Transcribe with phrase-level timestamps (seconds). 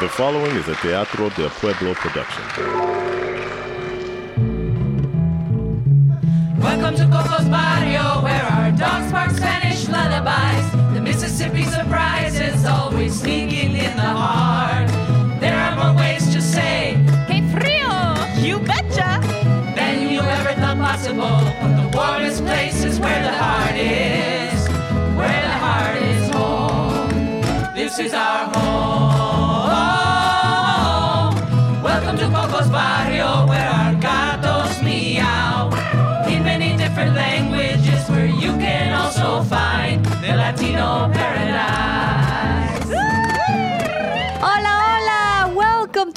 [0.00, 2.42] The following is a Teatro del Pueblo production.
[6.58, 10.94] Welcome to Coco's Barrio, where our dogs bark Spanish lullabies.
[10.94, 14.88] The Mississippi surprise is always sneaking in the heart.
[15.38, 16.96] There are more ways to say,
[17.28, 18.42] ¡Qué frío!
[18.42, 19.20] You betcha!
[19.76, 21.44] than you ever thought possible.
[21.60, 24.66] But the warmest place is where the heart is,
[25.14, 27.74] where the heart is home.
[27.74, 29.19] This is our home.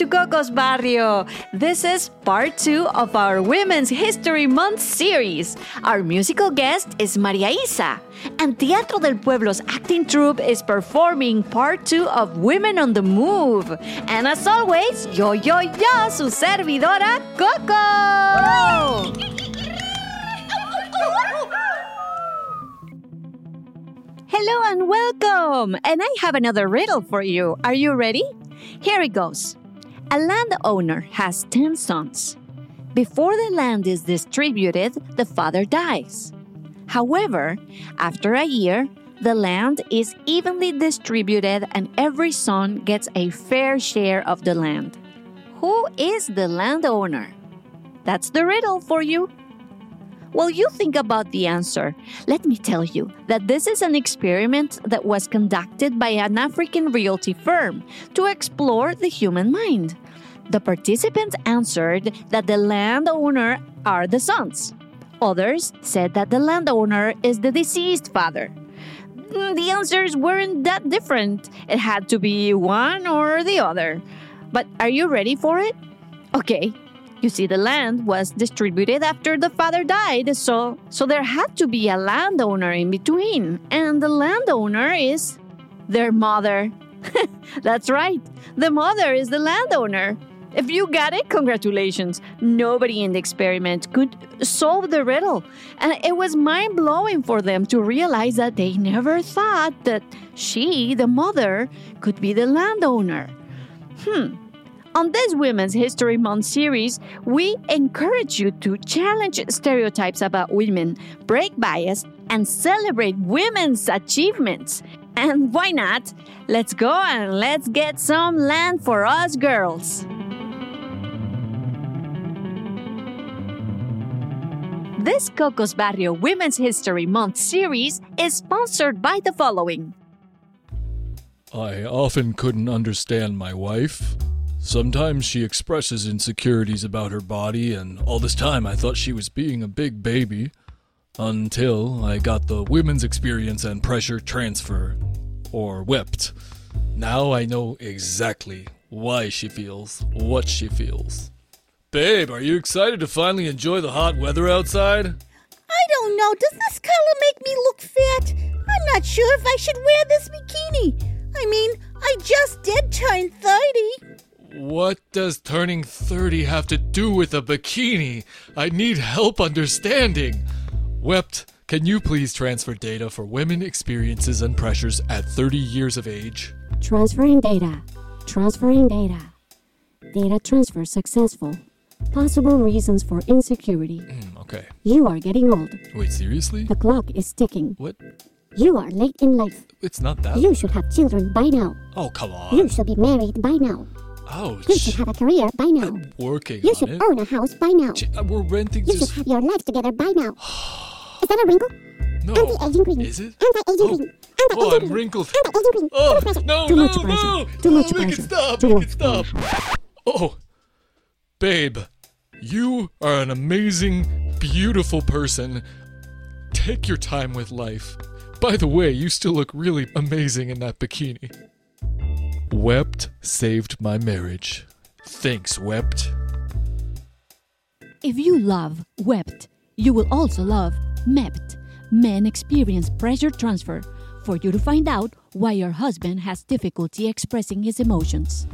[0.04, 1.26] To Coco's Barrio.
[1.54, 5.55] This is part two of our Women's History Month series.
[5.84, 8.02] Our musical guest is Maria Isa,
[8.40, 13.72] and Teatro del Pueblo's acting troupe is performing part two of Women on the Move.
[14.08, 19.32] And as always, yo, yo, yo, su servidora, Coco!
[24.35, 25.76] Hello and welcome!
[25.84, 27.55] And I have another riddle for you.
[27.63, 28.23] Are you ready?
[28.81, 29.55] Here it goes.
[30.09, 32.35] A landowner has 10 sons.
[32.95, 36.34] Before the land is distributed, the father dies.
[36.87, 37.57] However,
[37.99, 38.89] after a year,
[39.21, 44.98] the land is evenly distributed and every son gets a fair share of the land.
[45.61, 47.31] Who is the landowner?
[48.04, 49.29] That's the riddle for you.
[50.34, 51.95] While you think about the answer,
[52.27, 56.91] let me tell you that this is an experiment that was conducted by an African
[56.91, 57.84] realty firm
[58.15, 59.95] to explore the human mind.
[60.49, 64.73] The participants answered that the landowner are the sons.
[65.22, 68.51] Others said that the landowner is the deceased father.
[69.16, 71.50] Mm, The answers weren't that different.
[71.69, 74.01] It had to be one or the other.
[74.51, 75.75] But are you ready for it?
[76.35, 76.73] Okay,
[77.24, 81.67] you see, the land was distributed after the father died, so so there had to
[81.67, 85.39] be a landowner in between, and the landowner is
[85.88, 86.72] their mother.
[87.63, 88.22] That's right,
[88.57, 90.17] the mother is the landowner.
[90.56, 92.22] If you got it, congratulations.
[92.39, 95.44] Nobody in the experiment could solve the riddle,
[95.79, 100.03] and it was mind blowing for them to realize that they never thought that
[100.35, 101.69] she, the mother,
[102.01, 103.29] could be the landowner.
[104.01, 104.35] Hmm.
[104.95, 111.51] On this Women's History Month series, we encourage you to challenge stereotypes about women, break
[111.57, 114.83] bias, and celebrate women's achievements.
[115.15, 116.13] And why not?
[116.47, 120.05] Let's go and let's get some land for us girls.
[124.99, 129.95] This Cocos Barrio Women's History Month series is sponsored by the following.
[131.51, 134.15] I often couldn't understand my wife.
[134.66, 139.28] Sometimes she expresses insecurities about her body, and all this time I thought she was
[139.28, 140.51] being a big baby.
[141.19, 144.96] Until I got the women's experience and pressure transfer,
[145.52, 146.31] or WEPT.
[146.96, 151.29] Now I know exactly why she feels what she feels.
[151.91, 155.07] Babe, are you excited to finally enjoy the hot weather outside?
[155.07, 156.34] I don't know.
[156.40, 158.34] Does this color make me look fat?
[158.40, 161.03] I'm not sure if I should wear this bikini.
[161.35, 164.12] I mean, I just did turn 30.
[164.53, 168.24] What does turning 30 have to do with a bikini?
[168.56, 170.46] I need help understanding.
[171.02, 176.08] Wept, can you please transfer data for women experiences and pressures at 30 years of
[176.08, 176.53] age?
[176.81, 177.81] Transferring data.
[178.28, 179.19] Transferring data.
[180.14, 181.58] Data transfer successful.
[182.12, 184.02] Possible reasons for insecurity.
[184.02, 184.68] Hmm, okay.
[184.84, 185.72] You are getting old.
[185.96, 186.66] Wait, seriously?
[186.66, 187.74] The clock is ticking.
[187.80, 187.96] What?
[188.56, 189.66] You are late in life.
[189.81, 190.38] It's not that.
[190.38, 191.75] You should have children by now.
[191.96, 192.56] Oh, come on.
[192.56, 193.88] You should be married by now.
[194.35, 194.67] Ouch.
[194.69, 195.88] You should have a career by now.
[195.88, 197.01] I'm working You should it.
[197.01, 197.91] own a house by now.
[197.94, 200.31] Ch- uh, We're renting You should have your life together by now.
[201.21, 201.69] Is that a wrinkle?
[202.25, 202.33] No.
[202.33, 203.01] Anti-aging cream.
[203.01, 203.33] Is it?
[203.45, 203.97] Anti-aging Oh.
[203.97, 204.11] cream.
[204.11, 204.91] Oh, Anti-aging I'm cream.
[204.93, 205.27] wrinkled.
[205.45, 205.89] Anti-aging cream.
[205.93, 206.45] Oh, Too much pressure.
[206.45, 207.23] no, Too no, much pressure.
[207.27, 207.45] no.
[207.61, 208.22] Too oh, much make pressure.
[208.22, 208.59] it stop.
[208.59, 209.25] Too make it stop.
[209.28, 209.75] pressure.
[210.08, 210.37] Oh,
[211.40, 211.78] babe,
[212.41, 215.63] you are an amazing, beautiful person.
[216.53, 217.96] Take your time with life.
[218.41, 221.29] By the way, you still look really amazing in that bikini.
[222.53, 224.67] Wept saved my marriage.
[225.08, 226.11] Thanks, Wept.
[228.03, 230.76] If you love wept, you will also love
[231.08, 231.58] MEPT.
[231.90, 233.82] Men experience pressure transfer
[234.23, 238.46] for you to find out why your husband has difficulty expressing his emotions.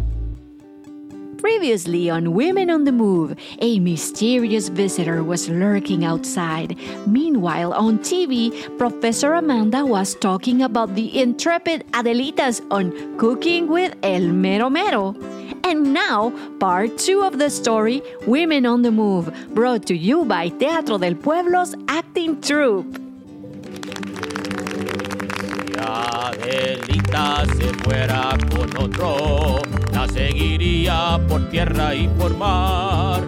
[1.39, 6.77] Previously on Women on the Move, a mysterious visitor was lurking outside.
[7.07, 14.27] Meanwhile, on TV, Professor Amanda was talking about the intrepid Adelitas on Cooking with El
[14.27, 15.15] Mero Mero.
[15.63, 20.50] And now, part two of the story Women on the Move, brought to you by
[20.50, 23.00] Teatro del Pueblo's acting troupe.
[25.80, 29.62] Adelita se fuera con otro,
[30.13, 33.23] seguiría por tierra y por mar.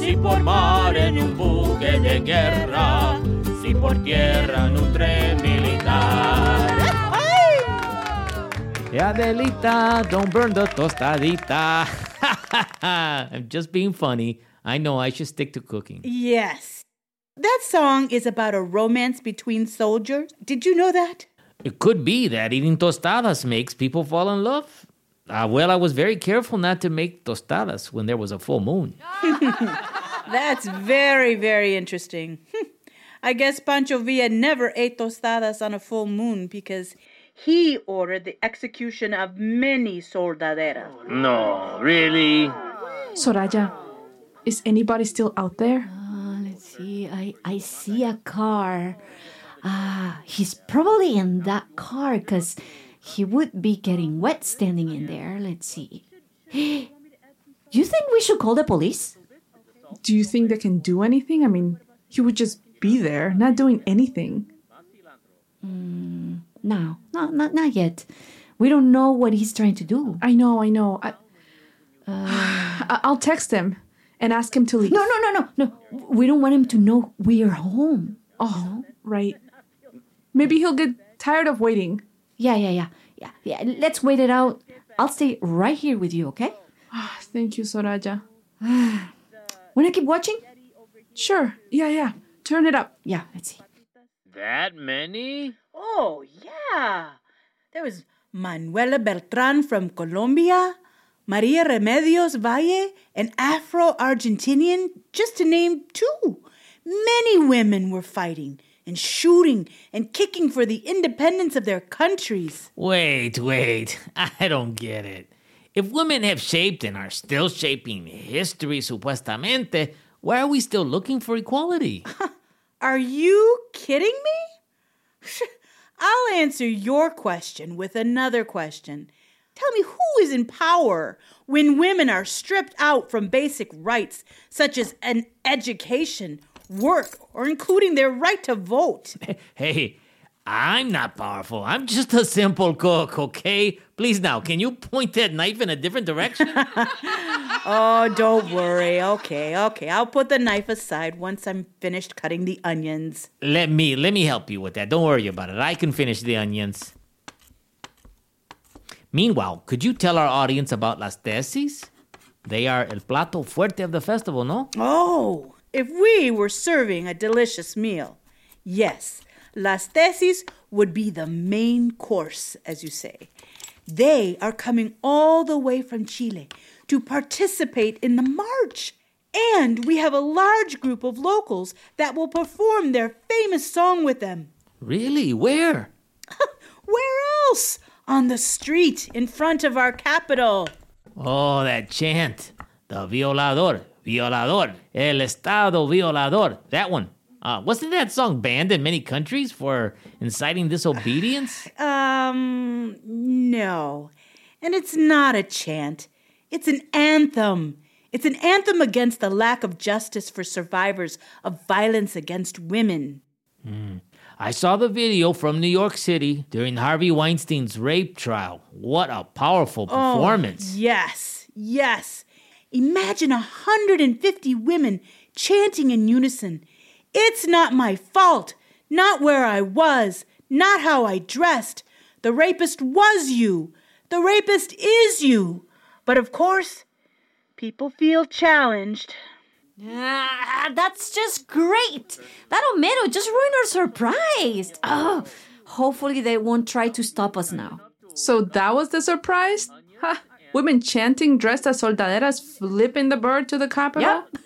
[0.00, 3.20] Si por mar en un buque de guerra,
[3.62, 6.76] si por tierra en un tren militar.
[8.92, 11.86] Hey, Adelita, don't burn the tostadita.
[12.82, 14.40] I'm just being funny.
[14.64, 16.00] I know I should stick to cooking.
[16.04, 16.82] Yes.
[17.36, 20.30] That song is about a romance between soldiers.
[20.42, 21.26] Did you know that?
[21.64, 24.85] It could be that eating tostadas makes people fall in love.
[25.28, 28.60] Uh, well, I was very careful not to make tostadas when there was a full
[28.60, 28.94] moon.
[30.30, 32.38] That's very, very interesting.
[33.22, 36.94] I guess Pancho Villa never ate tostadas on a full moon because
[37.34, 41.08] he ordered the execution of many soldaderas.
[41.08, 42.48] No, really?
[43.14, 43.72] Soraya,
[44.44, 45.90] is anybody still out there?
[45.90, 47.08] Uh, let's see.
[47.08, 48.96] I, I see a car.
[49.64, 52.54] Ah, he's probably in that car because
[53.06, 55.38] he would be getting wet standing in there.
[55.40, 56.04] Let's see.
[56.52, 56.58] Do
[57.78, 59.16] you think we should call the police?
[60.02, 61.44] Do you think they can do anything?
[61.44, 64.50] I mean, he would just be there, not doing anything.
[65.64, 68.04] Mm, no, no, not, not yet.
[68.58, 70.18] We don't know what he's trying to do.
[70.22, 70.98] I know, I know.
[71.02, 71.14] I,
[72.06, 73.76] I- I'll text him
[74.20, 74.92] and ask him to leave.
[74.92, 75.72] No, no, no, no, no.
[76.08, 78.16] We don't want him to know we're home.
[78.40, 79.36] Oh, right.
[80.34, 82.02] Maybe he'll get tired of waiting.
[82.36, 83.62] Yeah, yeah, yeah, yeah, yeah.
[83.64, 84.62] Let's wait it out.
[84.98, 86.54] I'll stay right here with you, okay?
[86.92, 88.22] Ah, thank you, Soraya.
[89.74, 90.38] Wanna keep watching?
[91.14, 91.56] Sure.
[91.70, 92.12] Yeah, yeah.
[92.44, 92.98] Turn it up.
[93.04, 93.60] Yeah, let's see.
[94.34, 95.54] That many?
[95.74, 97.16] Oh, yeah.
[97.72, 100.76] There was Manuela Beltran from Colombia,
[101.26, 106.38] Maria Remedios Valle, an Afro Argentinian, just to name two.
[106.84, 112.70] Many women were fighting and shooting and kicking for the independence of their countries.
[112.76, 113.98] Wait, wait.
[114.16, 115.32] I don't get it.
[115.74, 121.20] If women have shaped and are still shaping history, supuestamente, why are we still looking
[121.20, 122.04] for equality?
[122.80, 125.28] Are you kidding me?
[125.98, 129.10] I'll answer your question with another question.
[129.54, 134.76] Tell me who is in power when women are stripped out from basic rights such
[134.76, 139.16] as an education, work, or including their right to vote?
[139.54, 139.98] hey,
[140.46, 141.64] I'm not powerful.
[141.64, 143.78] I'm just a simple cook, okay?
[143.96, 146.48] Please now, can you point that knife in a different direction?
[147.68, 149.02] Oh, don't worry.
[149.02, 149.88] Okay, okay.
[149.88, 153.28] I'll put the knife aside once I'm finished cutting the onions.
[153.42, 154.88] let me let me help you with that.
[154.88, 155.58] Don't worry about it.
[155.58, 156.92] I can finish the onions.
[159.10, 161.90] Meanwhile, could you tell our audience about las tesis?
[162.46, 164.70] They are el plato fuerte of the festival, no?
[164.78, 168.16] Oh, if we were serving a delicious meal,
[168.64, 169.20] yes,
[169.54, 173.28] las tesis would be the main course, as you say.
[173.86, 176.48] They are coming all the way from Chile
[176.88, 178.94] to participate in the march.
[179.52, 184.20] And we have a large group of locals that will perform their famous song with
[184.20, 184.48] them.
[184.80, 185.34] Really?
[185.34, 185.90] Where?
[186.86, 187.18] Where
[187.50, 187.78] else?
[188.08, 190.70] On the street in front of our capital.
[191.18, 192.52] Oh, that chant.
[192.88, 196.58] The violador, violador, el estado violador.
[196.70, 197.10] That one.
[197.42, 201.68] Uh, wasn't that song banned in many countries for inciting disobedience?
[201.78, 204.10] Um, no.
[204.60, 206.08] And it's not a chant,
[206.50, 207.78] it's an anthem.
[208.12, 213.20] It's an anthem against the lack of justice for survivors of violence against women.
[214.38, 218.62] I saw the video from New York City during Harvey Weinstein's rape trial.
[218.70, 220.76] What a powerful performance.
[220.76, 222.24] Yes, yes.
[222.76, 225.00] Imagine a 150 women
[225.34, 226.62] chanting in unison.
[227.14, 228.52] It's not my fault,
[228.90, 231.84] not where I was, not how I dressed.
[232.20, 233.72] The rapist was you.
[234.10, 235.64] The rapist is you.
[236.04, 236.84] But of course,
[237.56, 239.14] people feel challenged.
[239.82, 242.18] Ah, that's just great.
[242.50, 244.74] That Homero just ruined our surprise.
[244.84, 245.24] Oh,
[245.64, 247.80] hopefully they won't try to stop us now.
[248.12, 249.70] So that was the surprise?
[250.02, 250.22] Ha!
[250.56, 254.08] Women chanting dressed as soldaderas flipping the bird to the capital?
[254.08, 254.38] Yep.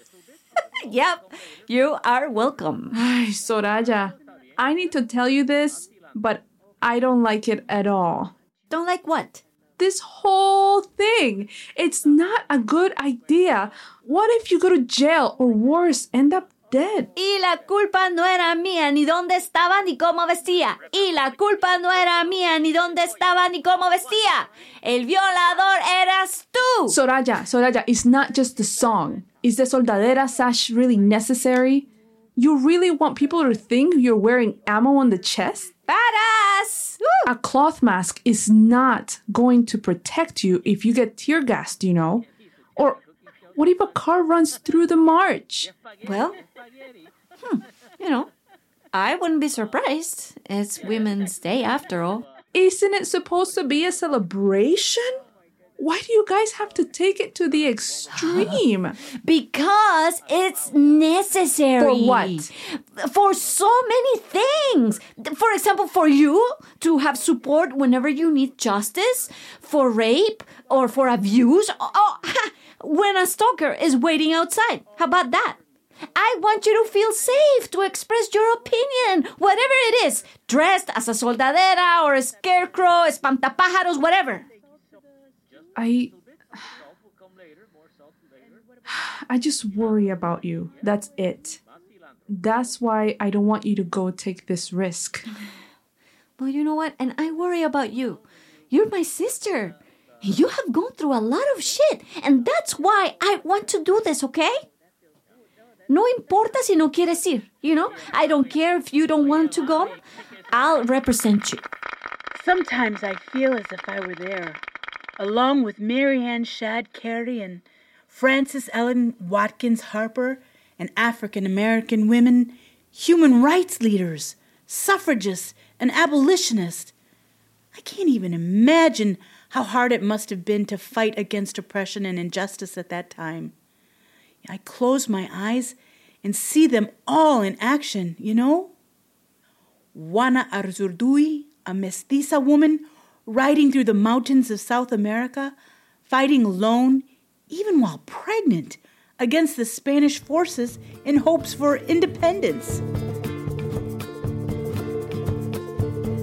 [0.91, 1.33] yep.
[1.69, 2.91] You are welcome.
[2.97, 4.15] Ay, Soraya,
[4.59, 6.43] I need to tell you this, but
[6.83, 8.35] I don't like it at all.
[8.71, 9.43] Don't like what?
[9.79, 11.49] This whole whole thing.
[11.77, 13.71] It's not a good idea.
[14.05, 17.09] What if you go to jail or worse, end up dead?
[17.17, 20.79] Y la culpa no era mía, ni dónde estaba, ni cómo vestía.
[20.93, 24.51] Y la culpa no era mía, ni dónde estaba, ni cómo vestía.
[24.83, 26.89] El violador eras tú.
[26.89, 29.25] Soraya, Soraya, it's not just the song.
[29.43, 31.89] Is the soldadera sash really necessary?
[32.37, 35.73] You really want people to think you're wearing ammo on the chest?
[35.87, 36.99] Badass.
[37.01, 37.33] Woo.
[37.33, 41.93] A cloth mask is not going to protect you if you get tear gassed, you
[41.93, 42.25] know?
[42.77, 42.99] Or
[43.57, 45.71] what if a car runs through the march?
[46.09, 46.35] Well,
[47.43, 47.61] hmm,
[47.99, 48.31] you know,
[48.93, 50.39] I wouldn't be surprised.
[50.47, 52.27] It's Women's Day after all.
[52.53, 55.11] Isn't it supposed to be a celebration?
[55.77, 58.93] Why do you guys have to take it to the extreme?
[59.25, 61.81] Because it's necessary.
[61.81, 62.53] For what?
[63.13, 65.01] For so many things.
[65.35, 66.37] For example, for you
[66.81, 69.31] to have support whenever you need justice,
[69.61, 71.71] for rape or for abuse.
[71.81, 72.51] Oh, ha,
[72.83, 74.85] when a stalker is waiting outside.
[74.97, 75.57] How about that?
[76.17, 81.09] I want you to feel safe to express your opinion, whatever it is, dressed as
[81.09, 84.47] a soldadera or a scarecrow, espantapájaros, whatever.
[85.77, 86.13] I
[89.29, 90.73] I just worry about you.
[90.83, 91.61] That's it.
[92.29, 95.25] That's why I don't want you to go take this risk.
[96.39, 96.95] Well, you know what?
[96.99, 98.21] And I worry about you.
[98.71, 99.77] You're my sister.
[100.23, 104.03] You have gone through a lot of shit, and that's why I want to do
[104.05, 104.55] this, okay?
[105.89, 107.93] No importa si no quieres ir, you know?
[108.13, 109.91] I don't care if you don't want to go.
[110.53, 111.59] I'll represent you.
[112.45, 114.57] Sometimes I feel as if I were there,
[115.19, 117.63] along with Mary Ann Shadd Cary and
[118.07, 120.41] Frances Ellen Watkins Harper
[120.79, 122.53] and African American women,
[122.91, 124.37] human rights leaders,
[124.67, 126.93] suffragists, and abolitionists.
[127.77, 129.17] I can't even imagine
[129.51, 133.53] how hard it must have been to fight against oppression and injustice at that time.
[134.49, 135.75] I close my eyes
[136.23, 138.71] and see them all in action, you know?
[139.93, 142.81] Juana Azurduy, a mestiza woman
[143.27, 145.55] riding through the mountains of South America,
[146.05, 147.03] fighting alone,
[147.49, 148.77] even while pregnant,
[149.19, 152.81] against the Spanish forces in hopes for independence.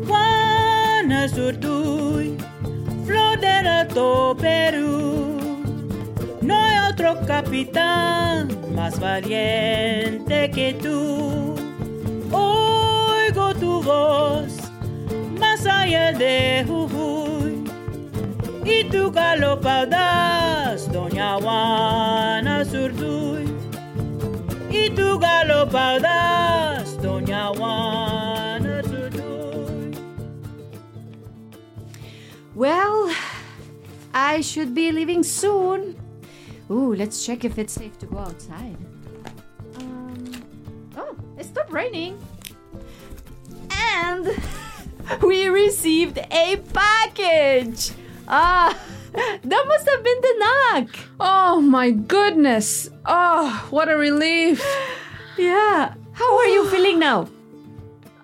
[0.07, 1.96] Juana Azurduy,
[3.39, 5.37] del Alto Perú.
[6.41, 11.55] No hay otro capitán más valiente que tú.
[12.31, 14.57] Oigo tu voz
[15.39, 17.63] más allá de Jujuy.
[18.63, 23.45] Y tu galopa audaz, doña Juana Zurduy.
[24.69, 28.06] Y tu galopa audaz, doña Juana
[34.37, 35.95] I should be leaving soon.
[36.69, 38.77] Ooh, let's check if it's safe to go outside.
[39.79, 40.31] Um,
[40.95, 42.21] oh, it stopped raining.
[43.71, 44.29] And
[45.23, 47.89] we received a package.
[48.27, 48.77] Ah,
[49.11, 50.89] that must have been the knock.
[51.19, 52.91] Oh my goodness.
[53.07, 54.63] Oh, what a relief.
[55.39, 55.95] Yeah.
[56.13, 57.27] How are you feeling now?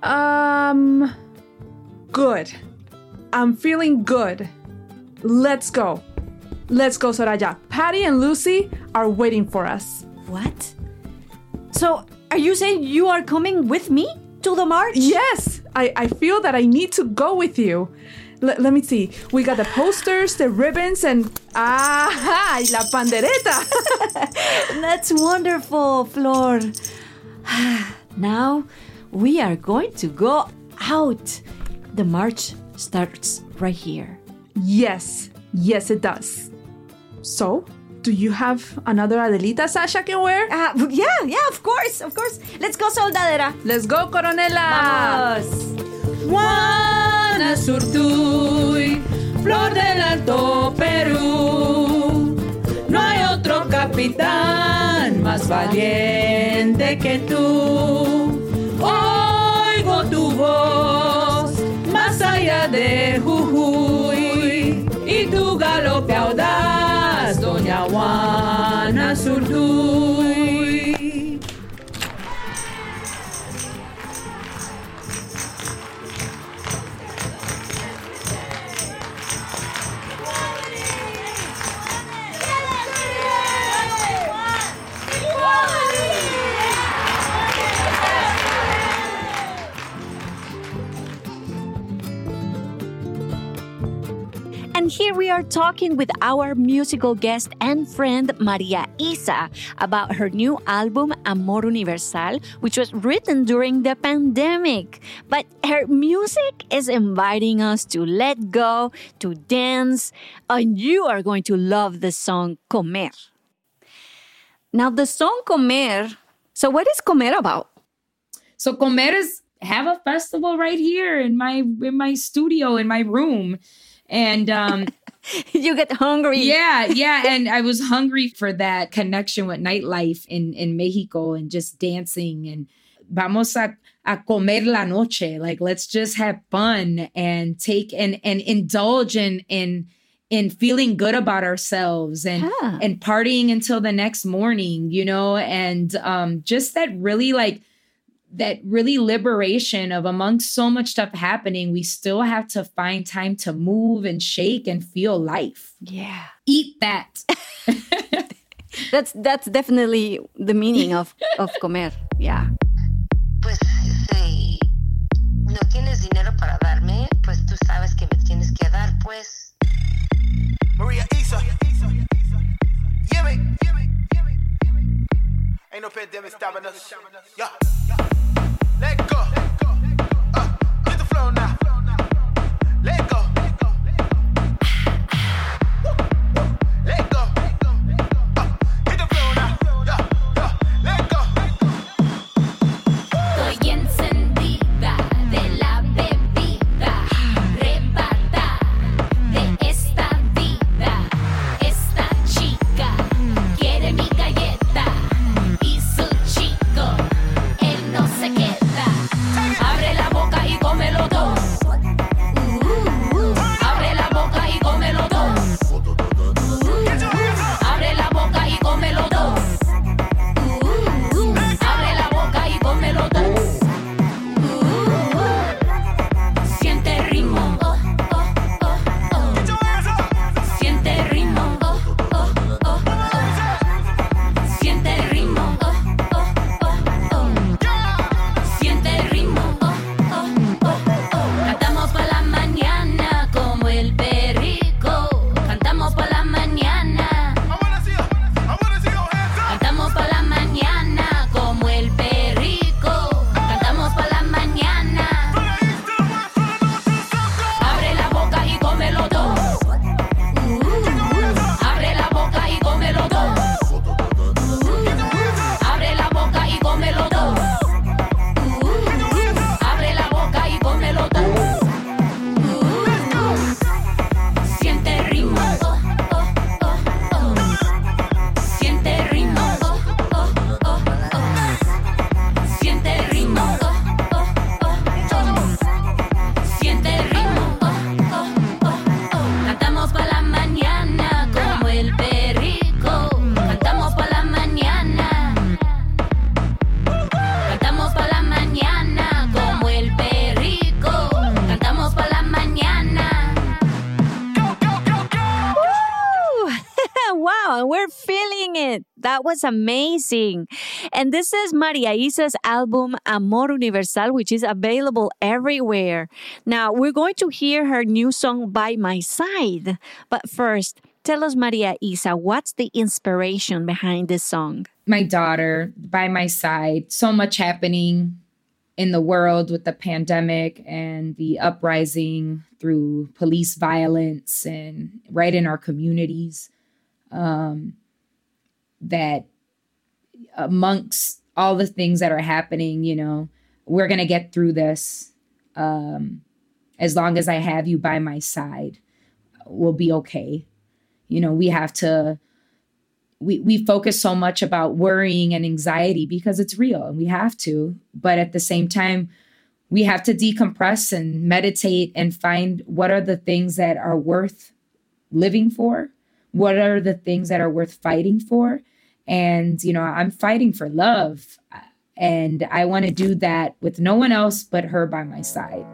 [0.03, 1.11] Um,
[2.11, 2.53] good.
[3.31, 4.47] I'm feeling good.
[5.23, 6.03] Let's go.
[6.69, 7.57] Let's go, Soraya.
[7.69, 10.05] Patty and Lucy are waiting for us.
[10.27, 10.73] What?
[11.71, 14.07] So, are you saying you are coming with me
[14.41, 14.95] to the march?
[14.95, 17.89] Yes, I, I feel that I need to go with you.
[18.41, 19.11] L- let me see.
[19.31, 23.63] We got the posters, the ribbons, and ah, la pandereta.
[24.81, 26.59] That's wonderful, Flor.
[28.17, 28.65] now
[29.11, 30.49] we are going to go
[30.81, 31.41] out.
[31.93, 34.19] The march starts right here.
[34.55, 36.49] Yes, yes, it does.
[37.21, 37.65] So,
[38.01, 40.51] do you have another Adelita Sasha can wear?
[40.51, 42.39] Uh, yeah, yeah, of course, of course.
[42.59, 43.53] Let's go, soldadera.
[43.63, 45.37] Let's go, Coronela.
[45.39, 45.73] Vamos.
[46.29, 49.01] Juana Zurduy,
[49.41, 52.35] flor del Alto Perú.
[52.89, 58.39] No hay otro capitán más valiente que tú.
[58.81, 61.53] Oigo tu voz
[61.91, 64.12] más allá de Jujuy
[65.13, 69.92] y tu galope audaz, doña Juana Zurduy.
[95.53, 102.39] Talking with our musical guest and friend Maria Isa about her new album Amor Universal,
[102.61, 104.99] which was written during the pandemic.
[105.29, 110.11] But her music is inviting us to let go, to dance,
[110.49, 113.13] and you are going to love the song Comer.
[114.73, 116.17] Now, the song Comer,
[116.55, 117.69] so what is Comer about?
[118.57, 123.01] So Comer is have a festival right here in my in my studio in my
[123.01, 123.59] room.
[124.09, 124.87] And um
[125.53, 126.39] you get hungry.
[126.41, 127.23] Yeah, yeah.
[127.27, 132.47] And I was hungry for that connection with nightlife in, in Mexico and just dancing
[132.47, 132.67] and
[133.09, 133.75] vamos a,
[134.05, 135.37] a comer la noche.
[135.39, 139.87] Like let's just have fun and take and and indulge in in
[140.29, 142.79] in feeling good about ourselves and Yeah.
[142.81, 147.61] and partying until the next morning, you know, and um just that really like
[148.33, 153.35] that really liberation of amongst so much stuff happening, we still have to find time
[153.37, 155.73] to move and shake and feel life.
[155.81, 156.25] Yeah.
[156.45, 157.23] Eat that.
[158.91, 161.91] That's that's definitely the meaning of, of comer.
[162.17, 162.47] Yeah.
[163.41, 163.59] Pues
[164.09, 164.59] si
[165.45, 169.55] no tienes dinero para darme, pues tú sabes que me tienes que dar, pues.
[170.77, 171.39] Maria Isa.
[173.23, 173.55] Me.
[175.71, 176.93] Ain't no pandemic stopping us.
[177.37, 178.12] Yeah.
[178.81, 179.12] Let go.
[309.33, 310.47] Was amazing.
[310.91, 316.07] And this is Maria Isa's album Amor Universal, which is available everywhere.
[316.45, 319.79] Now, we're going to hear her new song By My Side.
[320.11, 324.67] But first, tell us, Maria Isa, what's the inspiration behind this song?
[324.85, 326.91] My daughter by my side.
[326.91, 328.19] So much happening
[328.77, 335.47] in the world with the pandemic and the uprising through police violence and right in
[335.47, 336.51] our communities.
[337.11, 337.73] Um,
[338.89, 339.25] that
[340.35, 343.29] amongst all the things that are happening, you know,
[343.65, 345.11] we're going to get through this.
[345.55, 346.21] Um,
[346.79, 348.79] as long as I have you by my side,
[349.45, 350.45] we'll be okay.
[351.07, 352.19] You know, we have to
[353.19, 357.37] we we focus so much about worrying and anxiety because it's real and we have
[357.37, 359.09] to, but at the same time
[359.69, 364.51] we have to decompress and meditate and find what are the things that are worth
[365.11, 365.89] living for?
[366.31, 368.61] What are the things that are worth fighting for?
[369.07, 371.37] And you know, I'm fighting for love
[371.97, 375.65] and I want to do that with no one else but her by my side.